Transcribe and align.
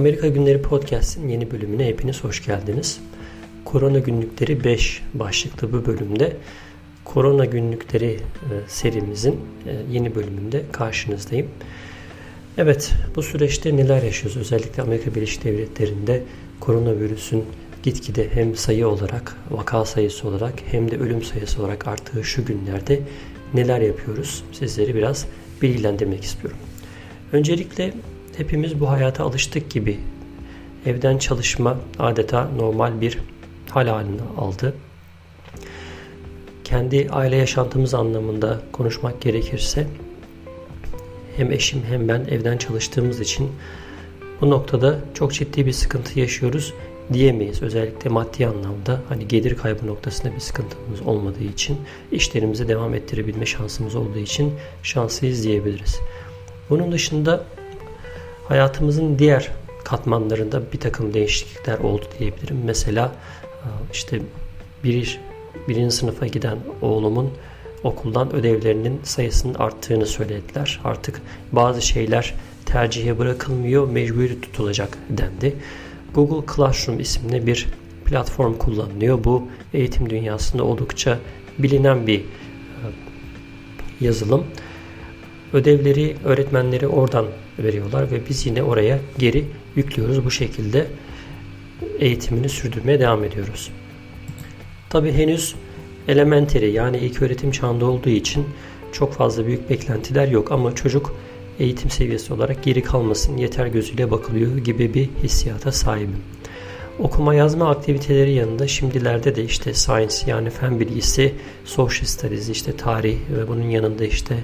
Amerika 0.00 0.28
Günleri 0.28 0.62
Podcast'in 0.62 1.28
yeni 1.28 1.50
bölümüne 1.50 1.86
hepiniz 1.86 2.24
hoş 2.24 2.46
geldiniz. 2.46 3.00
Korona 3.64 3.98
Günlükleri 3.98 4.64
5 4.64 5.02
başlıklı 5.14 5.72
bu 5.72 5.86
bölümde 5.86 6.36
Korona 7.04 7.44
Günlükleri 7.44 8.06
e, 8.06 8.20
serimizin 8.68 9.40
e, 9.66 9.76
yeni 9.92 10.14
bölümünde 10.14 10.62
karşınızdayım. 10.72 11.48
Evet, 12.58 12.92
bu 13.16 13.22
süreçte 13.22 13.76
neler 13.76 14.02
yaşıyoruz? 14.02 14.36
Özellikle 14.36 14.82
Amerika 14.82 15.14
Birleşik 15.14 15.44
Devletleri'nde 15.44 16.22
koronavirüsün 16.60 17.44
gitgide 17.82 18.28
hem 18.34 18.56
sayı 18.56 18.88
olarak, 18.88 19.36
vaka 19.50 19.84
sayısı 19.84 20.28
olarak 20.28 20.54
hem 20.66 20.90
de 20.90 20.98
ölüm 20.98 21.22
sayısı 21.22 21.62
olarak 21.62 21.88
arttığı 21.88 22.24
şu 22.24 22.44
günlerde 22.44 23.00
neler 23.54 23.80
yapıyoruz? 23.80 24.44
Sizleri 24.52 24.94
biraz 24.94 25.26
bilgilendirmek 25.62 26.24
istiyorum. 26.24 26.58
Öncelikle 27.32 27.92
hepimiz 28.36 28.80
bu 28.80 28.90
hayata 28.90 29.24
alıştık 29.24 29.70
gibi 29.70 30.00
evden 30.86 31.18
çalışma 31.18 31.78
adeta 31.98 32.48
normal 32.56 33.00
bir 33.00 33.18
hal 33.70 33.86
halini 33.86 34.20
aldı. 34.38 34.74
Kendi 36.64 37.08
aile 37.10 37.36
yaşantımız 37.36 37.94
anlamında 37.94 38.60
konuşmak 38.72 39.20
gerekirse 39.20 39.86
hem 41.36 41.52
eşim 41.52 41.82
hem 41.88 42.08
ben 42.08 42.20
evden 42.20 42.58
çalıştığımız 42.58 43.20
için 43.20 43.50
bu 44.40 44.50
noktada 44.50 44.98
çok 45.14 45.32
ciddi 45.32 45.66
bir 45.66 45.72
sıkıntı 45.72 46.20
yaşıyoruz 46.20 46.74
diyemeyiz. 47.12 47.62
Özellikle 47.62 48.10
maddi 48.10 48.46
anlamda 48.46 49.00
hani 49.08 49.28
gelir 49.28 49.56
kaybı 49.56 49.86
noktasında 49.86 50.34
bir 50.34 50.40
sıkıntımız 50.40 51.00
olmadığı 51.06 51.44
için 51.44 51.76
işlerimizi 52.12 52.68
devam 52.68 52.94
ettirebilme 52.94 53.46
şansımız 53.46 53.96
olduğu 53.96 54.18
için 54.18 54.54
şanslıyız 54.82 55.44
diyebiliriz. 55.44 56.00
Bunun 56.70 56.92
dışında 56.92 57.44
hayatımızın 58.50 59.18
diğer 59.18 59.48
katmanlarında 59.84 60.72
bir 60.72 60.80
takım 60.80 61.14
değişiklikler 61.14 61.78
oldu 61.78 62.04
diyebilirim. 62.18 62.62
Mesela 62.64 63.12
e, 63.44 63.68
işte 63.92 64.20
bir, 64.84 65.20
birinci 65.68 65.94
sınıfa 65.96 66.26
giden 66.26 66.58
oğlumun 66.82 67.30
okuldan 67.84 68.32
ödevlerinin 68.32 69.00
sayısının 69.02 69.54
arttığını 69.54 70.06
söylediler. 70.06 70.80
Artık 70.84 71.22
bazı 71.52 71.82
şeyler 71.82 72.34
tercihe 72.66 73.18
bırakılmıyor, 73.18 73.88
mecburi 73.88 74.40
tutulacak 74.40 74.98
dendi. 75.08 75.56
Google 76.14 76.54
Classroom 76.56 77.00
isimli 77.00 77.46
bir 77.46 77.66
platform 78.04 78.54
kullanılıyor. 78.54 79.24
Bu 79.24 79.48
eğitim 79.74 80.10
dünyasında 80.10 80.64
oldukça 80.64 81.18
bilinen 81.58 82.06
bir 82.06 82.20
e, 82.20 82.24
yazılım. 84.00 84.44
Ödevleri 85.52 86.16
öğretmenleri 86.24 86.88
oradan 86.88 87.26
veriyorlar 87.58 88.10
ve 88.10 88.20
biz 88.28 88.46
yine 88.46 88.62
oraya 88.62 88.98
geri 89.18 89.44
yüklüyoruz. 89.76 90.24
Bu 90.24 90.30
şekilde 90.30 90.86
eğitimini 91.98 92.48
sürdürmeye 92.48 93.00
devam 93.00 93.24
ediyoruz. 93.24 93.70
Tabi 94.90 95.12
henüz 95.12 95.54
elementary 96.08 96.70
yani 96.70 96.98
ilk 96.98 97.22
öğretim 97.22 97.50
çağında 97.50 97.86
olduğu 97.86 98.08
için 98.08 98.44
çok 98.92 99.12
fazla 99.12 99.46
büyük 99.46 99.70
beklentiler 99.70 100.28
yok 100.28 100.52
ama 100.52 100.74
çocuk 100.74 101.14
eğitim 101.58 101.90
seviyesi 101.90 102.34
olarak 102.34 102.62
geri 102.62 102.82
kalmasın 102.82 103.36
yeter 103.36 103.66
gözüyle 103.66 104.10
bakılıyor 104.10 104.58
gibi 104.58 104.94
bir 104.94 105.08
hissiyata 105.22 105.72
sahibim. 105.72 106.22
Okuma 106.98 107.34
yazma 107.34 107.70
aktiviteleri 107.70 108.32
yanında 108.32 108.68
şimdilerde 108.68 109.36
de 109.36 109.44
işte 109.44 109.74
science 109.74 110.16
yani 110.26 110.50
fen 110.50 110.80
bilgisi, 110.80 111.34
social 111.64 112.06
studies 112.06 112.48
işte 112.48 112.76
tarih 112.76 113.16
ve 113.38 113.48
bunun 113.48 113.70
yanında 113.70 114.04
işte 114.04 114.36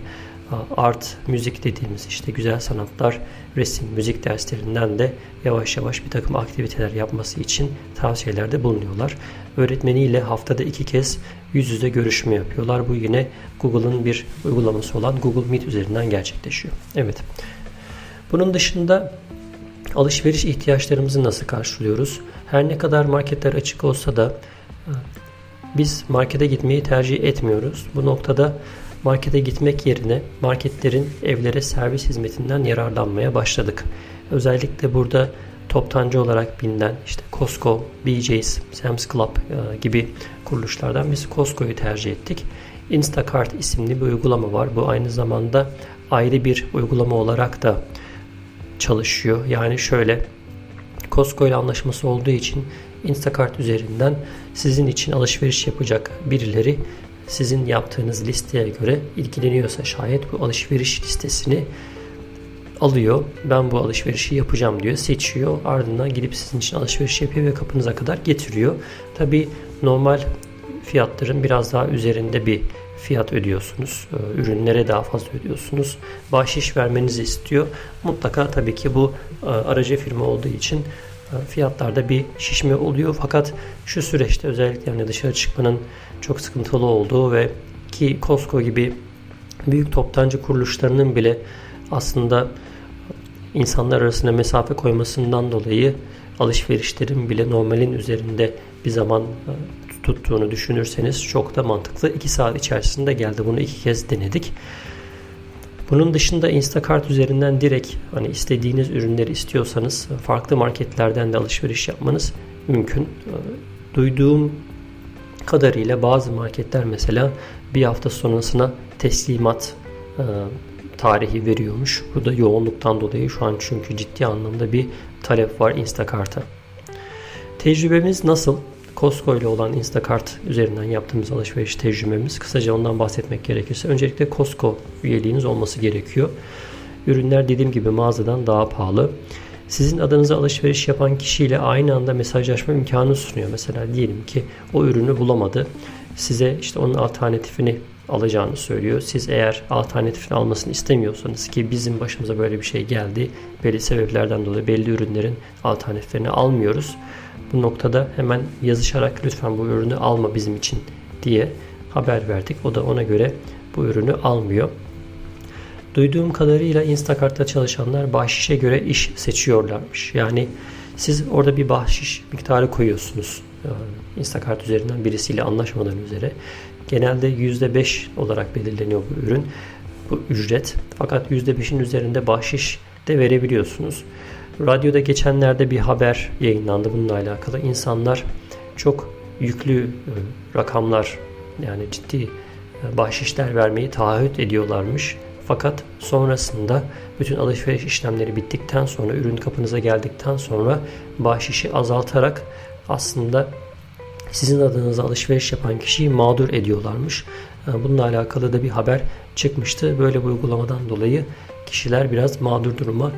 art, 0.77 1.17
müzik 1.27 1.65
dediğimiz 1.65 2.07
işte 2.07 2.33
güzel 2.33 2.61
sanatlar, 2.61 3.21
resim, 3.57 3.89
müzik 3.95 4.25
derslerinden 4.25 4.99
de 4.99 5.13
yavaş 5.45 5.77
yavaş 5.77 6.05
bir 6.05 6.11
takım 6.11 6.37
aktiviteler 6.37 6.91
yapması 6.91 7.41
için 7.41 7.73
tavsiyelerde 7.95 8.65
bulunuyorlar. 8.65 9.17
Öğretmeniyle 9.57 10.21
haftada 10.21 10.63
iki 10.63 10.85
kez 10.85 11.19
yüz 11.53 11.71
yüze 11.71 11.89
görüşme 11.89 12.35
yapıyorlar. 12.35 12.89
Bu 12.89 12.95
yine 12.95 13.29
Google'ın 13.61 14.05
bir 14.05 14.27
uygulaması 14.45 14.99
olan 14.99 15.21
Google 15.21 15.51
Meet 15.51 15.65
üzerinden 15.65 16.11
gerçekleşiyor. 16.11 16.75
Evet. 16.97 17.17
Bunun 18.33 18.55
dışında 18.55 19.13
alışveriş 19.95 20.45
ihtiyaçlarımızı 20.45 21.25
nasıl 21.25 21.47
karşılıyoruz? 21.47 22.21
Her 22.47 22.69
ne 22.69 22.79
kadar 22.79 23.05
marketler 23.05 23.53
açık 23.53 23.85
olsa 23.85 24.17
da 24.17 24.35
e, 24.87 24.93
biz 25.77 26.05
markete 26.09 26.47
gitmeyi 26.47 26.83
tercih 26.83 27.25
etmiyoruz. 27.25 27.87
Bu 27.95 28.07
noktada 28.07 28.53
markete 29.07 29.41
gitmek 29.41 29.87
yerine 29.87 30.23
marketlerin 30.41 31.11
evlere 31.23 31.61
servis 31.61 32.09
hizmetinden 32.09 32.65
yararlanmaya 32.65 33.35
başladık. 33.35 33.85
Özellikle 34.31 34.95
burada 34.95 35.31
toptancı 35.69 36.23
olarak 36.23 36.63
bilinen 36.63 36.95
işte 37.07 37.23
Costco, 37.33 37.85
BJ's, 38.07 38.59
Sam's 38.73 39.09
Club 39.13 39.37
e, 39.37 39.77
gibi 39.77 40.09
kuruluşlardan 40.45 41.13
biz 41.13 41.27
Costco'yu 41.35 41.77
tercih 41.77 42.13
ettik. 42.13 42.45
Instacart 42.91 43.55
isimli 43.61 43.97
bir 43.97 44.03
uygulama 44.03 44.53
var. 44.53 44.69
Bu 44.77 44.89
aynı 44.89 45.11
zamanda 45.11 45.71
ayrı 46.11 46.45
bir 46.45 46.67
uygulama 46.75 47.17
olarak 47.17 47.63
da 47.63 47.83
çalışıyor. 48.79 49.47
Yani 49.47 49.79
şöyle 49.79 50.27
Costco 51.13 51.47
ile 51.47 51.55
anlaşması 51.55 52.09
olduğu 52.09 52.31
için 52.31 52.65
Instacart 53.05 53.61
üzerinden 53.61 54.15
sizin 54.55 54.87
için 54.87 55.13
alışveriş 55.13 55.67
yapacak 55.67 56.11
birileri 56.31 56.79
sizin 57.27 57.67
yaptığınız 57.67 58.27
listeye 58.27 58.69
göre 58.69 58.99
ilgileniyorsa 59.17 59.85
şayet 59.85 60.33
bu 60.33 60.45
alışveriş 60.45 61.03
listesini 61.03 61.65
alıyor. 62.81 63.25
Ben 63.45 63.71
bu 63.71 63.79
alışverişi 63.79 64.35
yapacağım 64.35 64.83
diyor. 64.83 64.97
Seçiyor. 64.97 65.59
Ardından 65.65 66.15
gidip 66.15 66.35
sizin 66.35 66.59
için 66.59 66.77
alışveriş 66.77 67.23
yapıyor 67.23 67.47
ve 67.47 67.55
kapınıza 67.55 67.95
kadar 67.95 68.19
getiriyor. 68.25 68.75
Tabi 69.15 69.49
normal 69.83 70.21
fiyatların 70.85 71.45
biraz 71.45 71.73
daha 71.73 71.89
üzerinde 71.89 72.47
bir 72.47 72.61
fiyat 72.99 73.33
ödüyorsunuz. 73.33 74.09
Ee, 74.13 74.41
ürünlere 74.41 74.89
daha 74.89 75.03
fazla 75.03 75.29
ödüyorsunuz. 75.41 75.99
Bahşiş 76.33 76.77
vermenizi 76.77 77.23
istiyor. 77.23 77.67
Mutlaka 78.03 78.51
tabii 78.51 78.75
ki 78.75 78.95
bu 78.95 79.13
e, 79.43 79.47
aracı 79.47 79.97
firma 79.97 80.25
olduğu 80.25 80.49
için 80.49 80.79
e, 81.33 81.47
fiyatlarda 81.49 82.09
bir 82.09 82.25
şişme 82.39 82.75
oluyor. 82.75 83.17
Fakat 83.21 83.53
şu 83.87 84.03
süreçte 84.03 84.49
özellikle 84.49 84.93
yani 84.93 85.09
dışarı 85.09 85.33
çıkmanın 85.33 85.81
çok 86.21 86.41
sıkıntılı 86.41 86.87
olduğu 86.87 87.33
ve 87.33 87.51
ki 87.93 88.19
Costco 88.23 88.61
gibi 88.61 88.95
büyük 89.67 89.93
toptancı 89.93 90.43
kuruluşlarının 90.43 91.17
bile 91.17 91.39
aslında 91.91 92.49
insanlar 93.55 94.03
arasında 94.03 94.33
mesafe 94.33 94.75
koymasından 94.75 95.53
dolayı 95.53 95.95
alışverişlerin 96.39 97.31
bile 97.31 97.51
normalin 97.51 97.93
üzerinde 97.93 98.55
bir 98.85 98.91
zaman 98.91 99.23
e, 99.23 99.53
tuttuğunu 100.03 100.51
düşünürseniz 100.51 101.25
çok 101.25 101.57
da 101.57 101.63
mantıklı. 101.63 102.09
2 102.09 102.29
saat 102.29 102.57
içerisinde 102.57 103.13
geldi. 103.13 103.43
Bunu 103.47 103.61
iki 103.61 103.83
kez 103.83 104.11
denedik. 104.11 104.53
Bunun 105.91 106.15
dışında 106.15 106.51
Instacart 106.51 107.11
üzerinden 107.11 107.61
direkt 107.61 107.95
hani 108.15 108.29
istediğiniz 108.29 108.91
ürünleri 108.91 109.33
istiyorsanız 109.33 110.09
farklı 110.23 110.57
marketlerden 110.57 111.33
de 111.33 111.39
alışveriş 111.39 111.89
yapmanız 111.89 112.33
mümkün. 112.69 113.03
E, 113.03 113.07
duyduğum 113.95 114.53
kadarıyla 115.47 116.03
bazı 116.03 116.33
marketler 116.33 116.85
mesela 116.85 117.31
bir 117.75 117.83
hafta 117.83 118.11
sonrasına 118.11 118.73
teslimat 118.99 119.75
e, 120.19 120.25
tarihi 120.99 121.47
veriyormuş. 121.47 122.05
Bu 122.15 122.25
da 122.25 122.33
yoğunluktan 122.33 123.01
dolayı 123.01 123.31
şu 123.31 123.45
an 123.45 123.57
çünkü 123.59 123.97
ciddi 123.97 124.27
anlamda 124.27 124.73
bir 124.73 124.87
talep 125.23 125.61
var 125.61 125.75
Instacart'a. 125.75 126.43
Tecrübemiz 127.59 128.25
nasıl? 128.25 128.57
Costco 128.97 129.37
ile 129.37 129.47
olan 129.47 129.73
Instacart 129.73 130.39
üzerinden 130.49 130.85
yaptığımız 130.85 131.33
alışveriş 131.33 131.77
tecrübemiz. 131.77 132.39
Kısaca 132.39 132.75
ondan 132.75 132.99
bahsetmek 132.99 133.45
gerekirse 133.45 133.89
öncelikle 133.89 134.31
Costco 134.31 134.79
üyeliğiniz 135.03 135.45
olması 135.45 135.81
gerekiyor. 135.81 136.31
Ürünler 137.07 137.49
dediğim 137.49 137.73
gibi 137.73 137.91
mağazadan 137.91 138.47
daha 138.47 138.69
pahalı. 138.69 139.11
Sizin 139.69 139.99
adınıza 139.99 140.37
alışveriş 140.37 140.89
yapan 140.89 141.19
kişiyle 141.19 141.59
aynı 141.59 141.95
anda 141.95 142.15
mesajlaşma 142.15 142.75
imkanı 142.75 143.17
sunuyor. 143.17 143.49
Mesela 143.51 143.95
diyelim 143.95 144.27
ki 144.27 144.45
o 144.75 144.85
ürünü 144.85 145.19
bulamadı. 145.19 145.67
Size 146.17 146.57
işte 146.61 146.79
onun 146.79 146.95
alternatifini 146.95 147.77
alacağını 148.09 148.57
söylüyor. 148.57 149.01
Siz 149.01 149.29
eğer 149.29 149.63
alternatifini 149.71 150.39
almasını 150.39 150.73
istemiyorsanız 150.73 151.49
ki 151.49 151.71
bizim 151.71 152.01
başımıza 152.01 152.39
böyle 152.39 152.59
bir 152.59 152.65
şey 152.65 152.85
geldi. 152.85 153.31
Belli 153.65 153.81
sebeplerden 153.81 154.47
dolayı 154.47 154.67
belli 154.67 154.91
ürünlerin 154.91 155.35
alternatiflerini 155.65 156.31
almıyoruz. 156.31 156.97
Bu 157.53 157.63
noktada 157.63 158.09
hemen 158.17 158.41
yazışarak 158.63 159.21
lütfen 159.25 159.59
bu 159.59 159.67
ürünü 159.67 159.97
alma 159.97 160.35
bizim 160.35 160.57
için 160.57 160.79
diye 161.23 161.53
haber 161.91 162.29
verdik. 162.29 162.57
O 162.65 162.75
da 162.75 162.83
ona 162.83 163.03
göre 163.03 163.33
bu 163.77 163.85
ürünü 163.85 164.13
almıyor. 164.13 164.69
Duyduğum 165.97 166.33
kadarıyla 166.33 166.83
Instacart'ta 166.83 167.47
çalışanlar 167.47 168.13
bahşişe 168.13 168.57
göre 168.57 168.83
iş 168.83 169.11
seçiyorlarmış. 169.17 170.15
Yani 170.15 170.49
siz 170.97 171.25
orada 171.31 171.57
bir 171.57 171.69
bahşiş 171.69 172.25
miktarı 172.33 172.71
koyuyorsunuz. 172.71 173.43
Yani 173.65 173.77
Instacart 174.17 174.65
üzerinden 174.65 175.05
birisiyle 175.05 175.43
anlaşmadan 175.43 176.05
üzere. 176.05 176.33
Genelde 176.89 177.31
%5 177.31 178.07
olarak 178.17 178.57
belirleniyor 178.57 179.03
bu 179.11 179.27
ürün. 179.27 179.47
Bu 180.11 180.21
ücret. 180.31 180.75
Fakat 180.99 181.31
%5'in 181.31 181.79
üzerinde 181.79 182.27
bahşiş 182.27 182.79
de 183.07 183.19
verebiliyorsunuz. 183.19 184.05
Radyoda 184.61 185.01
geçenlerde 185.01 185.71
bir 185.71 185.79
haber 185.79 186.31
yayınlandı 186.41 186.93
bununla 186.93 187.15
alakalı. 187.15 187.61
İnsanlar 187.61 188.25
çok 188.77 189.15
yüklü 189.41 189.85
e, 189.85 189.89
rakamlar 190.59 191.19
yani 191.67 191.83
ciddi 191.93 192.23
e, 192.23 192.97
bahşişler 192.97 193.57
vermeyi 193.57 193.91
taahhüt 193.91 194.41
ediyorlarmış. 194.41 195.17
Fakat 195.49 195.83
sonrasında 195.99 196.83
bütün 197.21 197.37
alışveriş 197.37 197.85
işlemleri 197.85 198.37
bittikten 198.37 198.87
sonra 198.87 199.15
ürün 199.15 199.37
kapınıza 199.37 199.79
geldikten 199.79 200.37
sonra 200.37 200.79
bahşişi 201.19 201.73
azaltarak 201.73 202.43
aslında 202.89 203.49
sizin 204.31 204.61
adınıza 204.61 205.05
alışveriş 205.05 205.53
yapan 205.53 205.79
kişiyi 205.79 206.09
mağdur 206.09 206.49
ediyorlarmış. 206.49 207.25
E, 207.69 207.85
bununla 207.85 208.05
alakalı 208.05 208.53
da 208.53 208.63
bir 208.63 208.69
haber 208.69 209.01
çıkmıştı. 209.37 209.99
Böyle 209.99 210.21
bir 210.21 210.29
uygulamadan 210.29 210.89
dolayı 210.89 211.25
kişiler 211.67 212.13
biraz 212.13 212.41
mağdur 212.41 212.77
duruma 212.79 213.13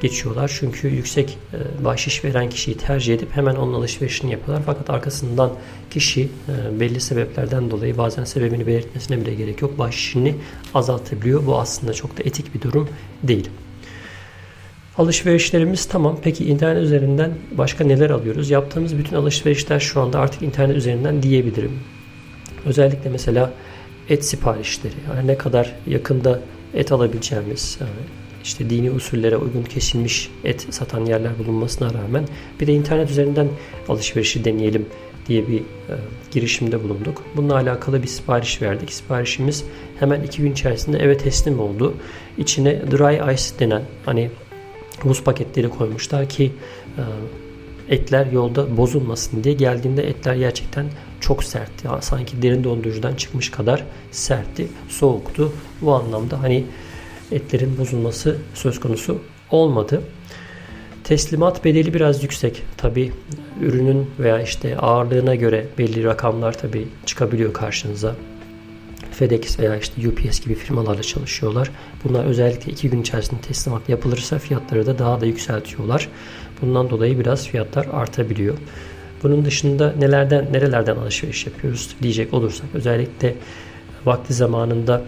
geçiyorlar. 0.00 0.56
Çünkü 0.60 0.88
yüksek 0.88 1.38
e, 1.52 1.84
bahşiş 1.84 2.24
veren 2.24 2.48
kişiyi 2.48 2.76
tercih 2.76 3.14
edip 3.14 3.36
hemen 3.36 3.54
onun 3.54 3.74
alışverişini 3.74 4.32
yapıyorlar. 4.32 4.62
Fakat 4.66 4.90
arkasından 4.90 5.52
kişi 5.90 6.22
e, 6.22 6.80
belli 6.80 7.00
sebeplerden 7.00 7.70
dolayı 7.70 7.98
bazen 7.98 8.24
sebebini 8.24 8.66
belirtmesine 8.66 9.20
bile 9.20 9.34
gerek 9.34 9.62
yok. 9.62 9.78
Bahşişini 9.78 10.34
azaltabiliyor. 10.74 11.46
Bu 11.46 11.58
aslında 11.58 11.92
çok 11.92 12.18
da 12.18 12.22
etik 12.22 12.54
bir 12.54 12.60
durum 12.60 12.88
değil. 13.22 13.50
Alışverişlerimiz 14.98 15.84
tamam. 15.84 16.18
Peki 16.22 16.44
internet 16.44 16.82
üzerinden 16.82 17.32
başka 17.52 17.84
neler 17.84 18.10
alıyoruz? 18.10 18.50
Yaptığımız 18.50 18.98
bütün 18.98 19.16
alışverişler 19.16 19.80
şu 19.80 20.00
anda 20.00 20.20
artık 20.20 20.42
internet 20.42 20.76
üzerinden 20.76 21.22
diyebilirim. 21.22 21.72
Özellikle 22.66 23.10
mesela 23.10 23.52
et 24.08 24.24
siparişleri. 24.24 24.94
Yani 25.16 25.26
ne 25.26 25.38
kadar 25.38 25.74
yakında 25.86 26.40
et 26.74 26.92
alabileceğimiz, 26.92 27.78
işte 28.44 28.70
dini 28.70 28.90
usullere 28.90 29.36
uygun 29.36 29.62
kesilmiş 29.62 30.30
et 30.44 30.66
satan 30.70 31.06
yerler 31.06 31.38
bulunmasına 31.38 31.94
rağmen 31.94 32.24
bir 32.60 32.66
de 32.66 32.72
internet 32.72 33.10
üzerinden 33.10 33.48
alışverişi 33.88 34.44
deneyelim 34.44 34.86
diye 35.28 35.48
bir 35.48 35.58
e, 35.60 35.64
girişimde 36.30 36.84
bulunduk. 36.84 37.22
Bununla 37.36 37.54
alakalı 37.54 38.02
bir 38.02 38.08
sipariş 38.08 38.62
verdik. 38.62 38.92
Siparişimiz 38.92 39.64
hemen 40.00 40.22
iki 40.22 40.42
gün 40.42 40.52
içerisinde 40.52 40.98
eve 40.98 41.18
teslim 41.18 41.60
oldu. 41.60 41.94
İçine 42.38 42.82
dry 42.90 43.34
ice 43.34 43.58
denen 43.58 43.82
hani 44.04 44.30
buz 45.04 45.24
paketleri 45.24 45.68
koymuşlar 45.68 46.28
ki 46.28 46.52
e, 46.98 47.02
etler 47.94 48.26
yolda 48.26 48.76
bozulmasın 48.76 49.44
diye 49.44 49.54
geldiğinde 49.54 50.08
etler 50.08 50.34
gerçekten 50.34 50.86
çok 51.24 51.44
sertti. 51.44 51.88
Sanki 52.00 52.42
derin 52.42 52.64
dondurucudan 52.64 53.14
çıkmış 53.14 53.50
kadar 53.50 53.84
sertti, 54.10 54.68
soğuktu. 54.88 55.52
Bu 55.82 55.94
anlamda 55.94 56.42
hani 56.42 56.64
etlerin 57.32 57.78
bozulması 57.78 58.36
söz 58.54 58.80
konusu 58.80 59.18
olmadı. 59.50 60.02
Teslimat 61.04 61.64
bedeli 61.64 61.94
biraz 61.94 62.22
yüksek. 62.22 62.62
Tabi 62.76 63.12
ürünün 63.60 64.10
veya 64.18 64.42
işte 64.42 64.78
ağırlığına 64.78 65.34
göre 65.34 65.66
belli 65.78 66.04
rakamlar 66.04 66.58
tabi 66.58 66.88
çıkabiliyor 67.06 67.52
karşınıza. 67.52 68.14
FedEx 69.12 69.58
veya 69.60 69.76
işte 69.76 70.08
UPS 70.08 70.40
gibi 70.40 70.54
firmalarla 70.54 71.02
çalışıyorlar. 71.02 71.70
Bunlar 72.04 72.24
özellikle 72.24 72.72
iki 72.72 72.90
gün 72.90 73.00
içerisinde 73.00 73.40
teslimat 73.40 73.88
yapılırsa 73.88 74.38
fiyatları 74.38 74.86
da 74.86 74.98
daha 74.98 75.20
da 75.20 75.26
yükseltiyorlar. 75.26 76.08
Bundan 76.62 76.90
dolayı 76.90 77.18
biraz 77.18 77.48
fiyatlar 77.48 77.86
artabiliyor. 77.92 78.58
Bunun 79.24 79.44
dışında 79.44 79.94
nelerden 79.98 80.52
nerelerden 80.52 80.96
alışveriş 80.96 81.46
yapıyoruz 81.46 81.96
diyecek 82.02 82.34
olursak 82.34 82.66
özellikle 82.74 83.34
vakti 84.04 84.34
zamanında 84.34 85.02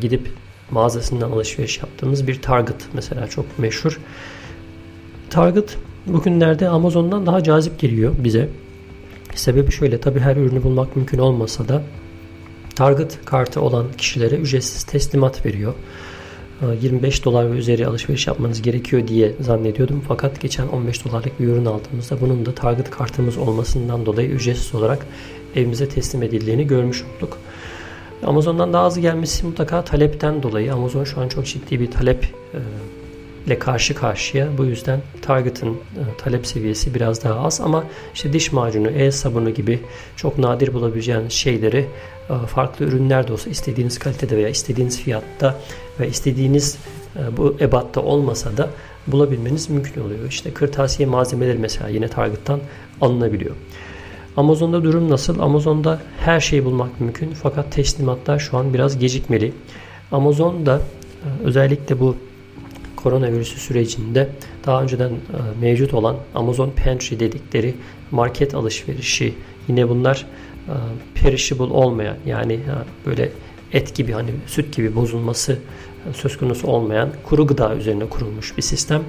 gidip 0.00 0.28
mağazasından 0.70 1.30
alışveriş 1.30 1.78
yaptığımız 1.78 2.26
bir 2.26 2.42
Target 2.42 2.76
mesela 2.92 3.26
çok 3.26 3.58
meşhur. 3.58 4.00
Target 5.30 5.76
bugünlerde 6.06 6.68
Amazon'dan 6.68 7.26
daha 7.26 7.42
cazip 7.42 7.78
geliyor 7.78 8.14
bize. 8.18 8.48
Sebebi 9.34 9.72
şöyle 9.72 10.00
tabi 10.00 10.20
her 10.20 10.36
ürünü 10.36 10.62
bulmak 10.62 10.96
mümkün 10.96 11.18
olmasa 11.18 11.68
da 11.68 11.82
Target 12.74 13.24
kartı 13.24 13.60
olan 13.60 13.86
kişilere 13.98 14.34
ücretsiz 14.34 14.84
teslimat 14.84 15.46
veriyor. 15.46 15.74
25 16.82 17.24
dolar 17.24 17.52
ve 17.52 17.56
üzeri 17.56 17.86
alışveriş 17.86 18.26
yapmanız 18.26 18.62
gerekiyor 18.62 19.08
diye 19.08 19.32
zannediyordum. 19.40 20.04
Fakat 20.08 20.40
geçen 20.40 20.68
15 20.68 21.04
dolarlık 21.04 21.40
bir 21.40 21.48
ürün 21.48 21.64
aldığımızda 21.64 22.20
bunun 22.20 22.46
da 22.46 22.54
Target 22.54 22.90
kartımız 22.90 23.38
olmasından 23.38 24.06
dolayı 24.06 24.28
ücretsiz 24.28 24.74
olarak 24.74 25.06
evimize 25.56 25.88
teslim 25.88 26.22
edildiğini 26.22 26.66
görmüş 26.66 27.04
olduk. 27.04 27.38
Amazon'dan 28.26 28.72
daha 28.72 28.84
az 28.84 29.00
gelmesi 29.00 29.46
mutlaka 29.46 29.84
talepten 29.84 30.42
dolayı. 30.42 30.74
Amazon 30.74 31.04
şu 31.04 31.20
an 31.20 31.28
çok 31.28 31.46
ciddi 31.46 31.80
bir 31.80 31.90
talep 31.90 32.24
e, 32.24 32.58
ile 33.46 33.58
karşı 33.58 33.94
karşıya. 33.94 34.48
Bu 34.58 34.64
yüzden 34.64 35.00
Target'ın 35.22 35.70
e, 35.70 36.02
talep 36.18 36.46
seviyesi 36.46 36.94
biraz 36.94 37.24
daha 37.24 37.40
az 37.40 37.60
ama 37.60 37.84
işte 38.14 38.32
diş 38.32 38.52
macunu, 38.52 38.90
el 38.90 39.10
sabunu 39.10 39.50
gibi 39.50 39.80
çok 40.16 40.38
nadir 40.38 40.74
bulabileceğiniz 40.74 41.32
şeyleri 41.32 41.86
e, 42.30 42.46
farklı 42.46 42.84
ürünler 42.84 43.28
de 43.28 43.32
olsa 43.32 43.50
istediğiniz 43.50 43.98
kalitede 43.98 44.36
veya 44.36 44.48
istediğiniz 44.48 45.00
fiyatta 45.00 45.56
ve 46.00 46.08
istediğiniz 46.08 46.78
bu 47.36 47.56
ebatta 47.60 48.00
olmasa 48.00 48.56
da 48.56 48.70
bulabilmeniz 49.06 49.70
mümkün 49.70 50.00
oluyor. 50.00 50.28
İşte 50.28 50.54
kırtasiye 50.54 51.08
malzemeleri 51.08 51.58
mesela 51.58 51.88
yine 51.88 52.08
Target'tan 52.08 52.60
alınabiliyor. 53.00 53.56
Amazon'da 54.36 54.84
durum 54.84 55.10
nasıl? 55.10 55.38
Amazon'da 55.40 56.00
her 56.18 56.40
şeyi 56.40 56.64
bulmak 56.64 57.00
mümkün 57.00 57.32
fakat 57.42 57.72
teslimatlar 57.72 58.38
şu 58.38 58.56
an 58.58 58.74
biraz 58.74 58.98
gecikmeli. 58.98 59.52
Amazon'da 60.12 60.76
e, 60.76 61.44
özellikle 61.44 62.00
bu 62.00 62.16
koronavirüsü 63.02 63.60
sürecinde 63.60 64.28
daha 64.66 64.82
önceden 64.82 65.10
e, 65.10 65.60
mevcut 65.60 65.94
olan 65.94 66.16
Amazon 66.34 66.70
Pantry 66.84 67.20
dedikleri 67.20 67.74
market 68.10 68.54
alışverişi 68.54 69.34
yine 69.68 69.88
bunlar 69.88 70.26
e, 70.68 70.74
perishable 71.14 71.72
olmayan 71.74 72.16
yani 72.26 72.60
böyle 73.06 73.32
et 73.72 73.94
gibi 73.94 74.12
hani 74.12 74.30
süt 74.46 74.76
gibi 74.76 74.96
bozulması 74.96 75.58
söz 76.12 76.38
konusu 76.38 76.66
olmayan 76.66 77.10
kuru 77.24 77.46
gıda 77.46 77.74
üzerine 77.74 78.08
kurulmuş 78.08 78.56
bir 78.56 78.62
sistem. 78.62 79.02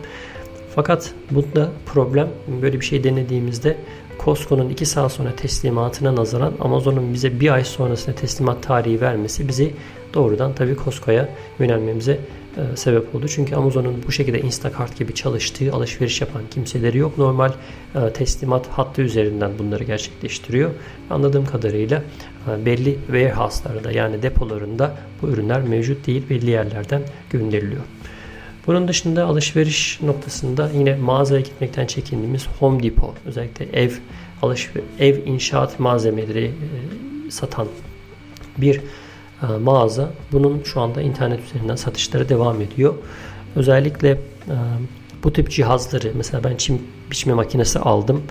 Fakat 0.75 1.13
bunda 1.31 1.71
problem 1.85 2.27
böyle 2.61 2.79
bir 2.79 2.85
şey 2.85 3.03
denediğimizde 3.03 3.77
Costco'nun 4.19 4.69
2 4.69 4.85
saat 4.85 5.11
sonra 5.11 5.35
teslimatına 5.35 6.15
nazaran 6.15 6.53
Amazon'un 6.59 7.13
bize 7.13 7.39
bir 7.39 7.53
ay 7.53 7.63
sonrasında 7.63 8.15
teslimat 8.15 8.63
tarihi 8.63 9.01
vermesi 9.01 9.47
bizi 9.47 9.73
doğrudan 10.13 10.55
tabii 10.55 10.75
Costco'ya 10.83 11.29
yönelmemize 11.59 12.19
e, 12.57 12.75
sebep 12.75 13.15
oldu. 13.15 13.27
Çünkü 13.27 13.55
Amazon'un 13.55 14.03
bu 14.07 14.11
şekilde 14.11 14.41
Instacart 14.41 14.97
gibi 14.97 15.13
çalıştığı 15.13 15.73
alışveriş 15.73 16.21
yapan 16.21 16.41
kimseleri 16.51 16.97
yok. 16.97 17.17
Normal 17.17 17.51
e, 17.95 18.13
teslimat 18.13 18.67
hattı 18.67 19.01
üzerinden 19.01 19.51
bunları 19.59 19.83
gerçekleştiriyor. 19.83 20.71
Anladığım 21.09 21.45
kadarıyla 21.45 22.03
e, 22.47 22.65
belli 22.65 22.97
warehouse'larda 23.05 23.91
yani 23.91 24.23
depolarında 24.23 24.97
bu 25.21 25.27
ürünler 25.27 25.61
mevcut 25.61 26.07
değil. 26.07 26.23
Belli 26.29 26.49
yerlerden 26.49 27.01
gönderiliyor. 27.29 27.81
Bunun 28.67 28.87
dışında 28.87 29.25
alışveriş 29.25 30.01
noktasında 30.01 30.69
yine 30.77 30.95
mağazaya 30.95 31.41
gitmekten 31.41 31.85
çekindiğimiz 31.85 32.47
Home 32.59 32.83
Depot 32.83 33.15
özellikle 33.25 33.65
ev 33.65 33.91
alışveriş, 34.41 34.89
ev 34.99 35.25
inşaat 35.25 35.79
malzemeleri 35.79 36.45
e, 36.45 37.31
satan 37.31 37.67
bir 38.57 38.81
mağaza. 39.47 40.09
Bunun 40.31 40.61
şu 40.63 40.81
anda 40.81 41.01
internet 41.01 41.39
üzerinden 41.43 41.75
satışları 41.75 42.29
devam 42.29 42.61
ediyor. 42.61 42.93
Özellikle 43.55 44.09
e, 44.09 44.19
bu 45.23 45.33
tip 45.33 45.51
cihazları 45.51 46.11
mesela 46.15 46.43
ben 46.43 46.55
çim 46.55 46.81
biçme 47.11 47.33
makinesi 47.33 47.79
aldım. 47.79 48.23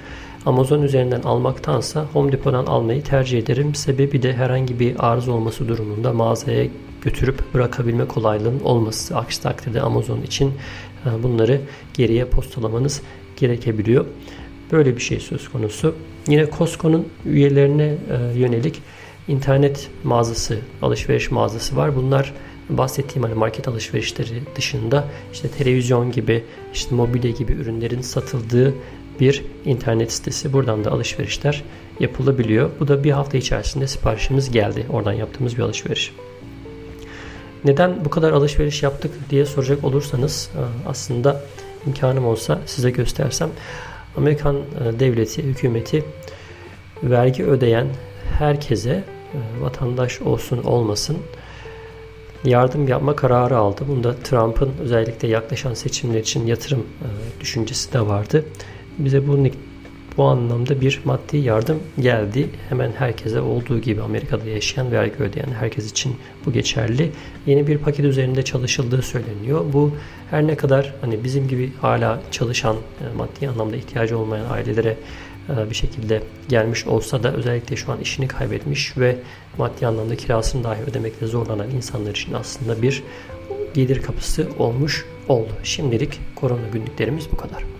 Amazon 0.47 0.83
üzerinden 0.83 1.23
almaktansa 1.23 2.05
Home 2.13 2.33
Depot'dan 2.33 2.67
almayı 2.67 3.03
tercih 3.03 3.39
ederim. 3.39 3.75
Sebebi 3.75 4.23
de 4.23 4.33
herhangi 4.33 4.81
bir 4.81 5.11
arıza 5.11 5.33
olması 5.33 5.69
durumunda 5.69 6.13
mağazaya 6.13 6.67
götürüp 7.03 7.55
bırakabilme 7.55 8.05
kolaylığının 8.05 8.61
olması. 8.61 9.17
Aksi 9.17 9.43
takdirde 9.43 9.81
Amazon 9.81 10.23
için 10.23 10.53
e, 11.07 11.23
bunları 11.23 11.61
geriye 11.95 12.25
postalamanız 12.25 13.03
gerekebiliyor. 13.37 14.07
Böyle 14.73 14.97
bir 14.97 15.01
şey 15.01 15.21
söz 15.21 15.49
konusu. 15.49 15.95
Yine 16.29 16.47
Costco'nun 16.59 17.09
üyelerine 17.25 17.85
e, 17.85 18.39
yönelik 18.39 18.83
internet 19.31 19.91
mağazası, 20.05 20.59
alışveriş 20.83 21.31
mağazası 21.31 21.77
var. 21.77 21.97
Bunlar 21.97 22.35
bahsettiğim 22.69 23.23
hani 23.23 23.35
market 23.35 23.69
alışverişleri 23.69 24.43
dışında 24.57 25.05
işte 25.33 25.49
televizyon 25.49 26.13
gibi, 26.13 26.45
işte 26.75 26.95
mobilya 26.95 27.31
gibi 27.31 27.53
ürünlerin 27.53 28.01
satıldığı 28.01 28.75
bir 29.21 29.45
internet 29.65 30.13
sitesi. 30.13 30.53
Buradan 30.53 30.85
da 30.85 30.91
alışverişler 30.91 31.65
yapılabiliyor. 32.01 32.71
Bu 32.81 32.89
da 32.89 33.05
bir 33.05 33.11
hafta 33.11 33.39
içerisinde 33.39 33.87
siparişimiz 33.87 34.51
geldi. 34.51 34.87
Oradan 34.93 35.13
yaptığımız 35.13 35.57
bir 35.57 35.63
alışveriş. 35.63 36.13
Neden 37.65 38.05
bu 38.05 38.11
kadar 38.11 38.33
alışveriş 38.33 38.83
yaptık 38.83 39.13
diye 39.31 39.47
soracak 39.47 39.85
olursanız 39.85 40.51
e, 40.57 40.89
aslında 40.89 41.41
imkanım 41.87 42.27
olsa 42.27 42.61
size 42.67 42.91
göstersem 42.91 43.51
Amerikan 44.17 44.57
e, 44.57 45.01
devleti, 45.01 45.43
hükümeti 45.43 46.05
vergi 47.03 47.45
ödeyen 47.45 47.87
herkese 48.39 49.05
vatandaş 49.61 50.21
olsun 50.21 50.63
olmasın 50.63 51.19
yardım 52.45 52.89
yapma 52.89 53.17
kararı 53.17 53.57
aldı. 53.57 53.85
Bunda 53.89 54.17
Trump'ın 54.17 54.71
özellikle 54.81 55.29
yaklaşan 55.29 55.75
seçimler 55.75 56.21
için 56.21 56.47
yatırım 56.47 56.81
e, 56.81 57.41
düşüncesi 57.41 57.93
de 57.93 58.01
vardı. 58.01 58.45
Bize 58.99 59.29
bu 59.29 59.39
bu 60.17 60.25
anlamda 60.25 60.81
bir 60.81 61.01
maddi 61.05 61.37
yardım 61.37 61.79
geldi. 62.01 62.49
Hemen 62.69 62.93
herkese 62.93 63.41
olduğu 63.41 63.79
gibi 63.79 64.03
Amerika'da 64.03 64.49
yaşayan 64.49 64.93
vergi 64.93 65.15
ödeyen 65.23 65.53
herkes 65.59 65.91
için 65.91 66.17
bu 66.47 66.53
geçerli. 66.53 67.11
Yeni 67.47 67.67
bir 67.67 67.79
paket 67.79 68.07
üzerinde 68.07 68.43
çalışıldığı 68.43 69.03
söyleniyor. 69.03 69.65
Bu 69.73 69.93
her 70.31 70.47
ne 70.47 70.57
kadar 70.57 70.95
hani 71.01 71.25
bizim 71.25 71.49
gibi 71.49 71.73
hala 71.81 72.21
çalışan 72.31 72.77
e, 72.77 73.17
maddi 73.17 73.49
anlamda 73.49 73.77
ihtiyacı 73.77 74.19
olmayan 74.19 74.51
ailelere 74.51 74.97
bir 75.49 75.75
şekilde 75.75 76.23
gelmiş 76.49 76.87
olsa 76.87 77.23
da 77.23 77.33
özellikle 77.33 77.77
şu 77.77 77.93
an 77.93 78.01
işini 78.01 78.29
kaybetmiş 78.29 78.99
ve 78.99 79.17
maddi 79.59 79.87
anlamda 79.87 80.17
kirasını 80.17 80.65
dahi 80.65 80.83
ödemekte 80.83 81.27
zorlanan 81.27 81.71
insanlar 81.71 82.11
için 82.11 82.33
aslında 82.33 82.83
bir 82.83 83.03
gelir 83.75 84.03
kapısı 84.03 84.49
olmuş 84.59 85.05
oldu. 85.29 85.53
Şimdilik 85.63 86.21
korona 86.37 86.69
günlüklerimiz 86.73 87.33
bu 87.33 87.37
kadar. 87.37 87.80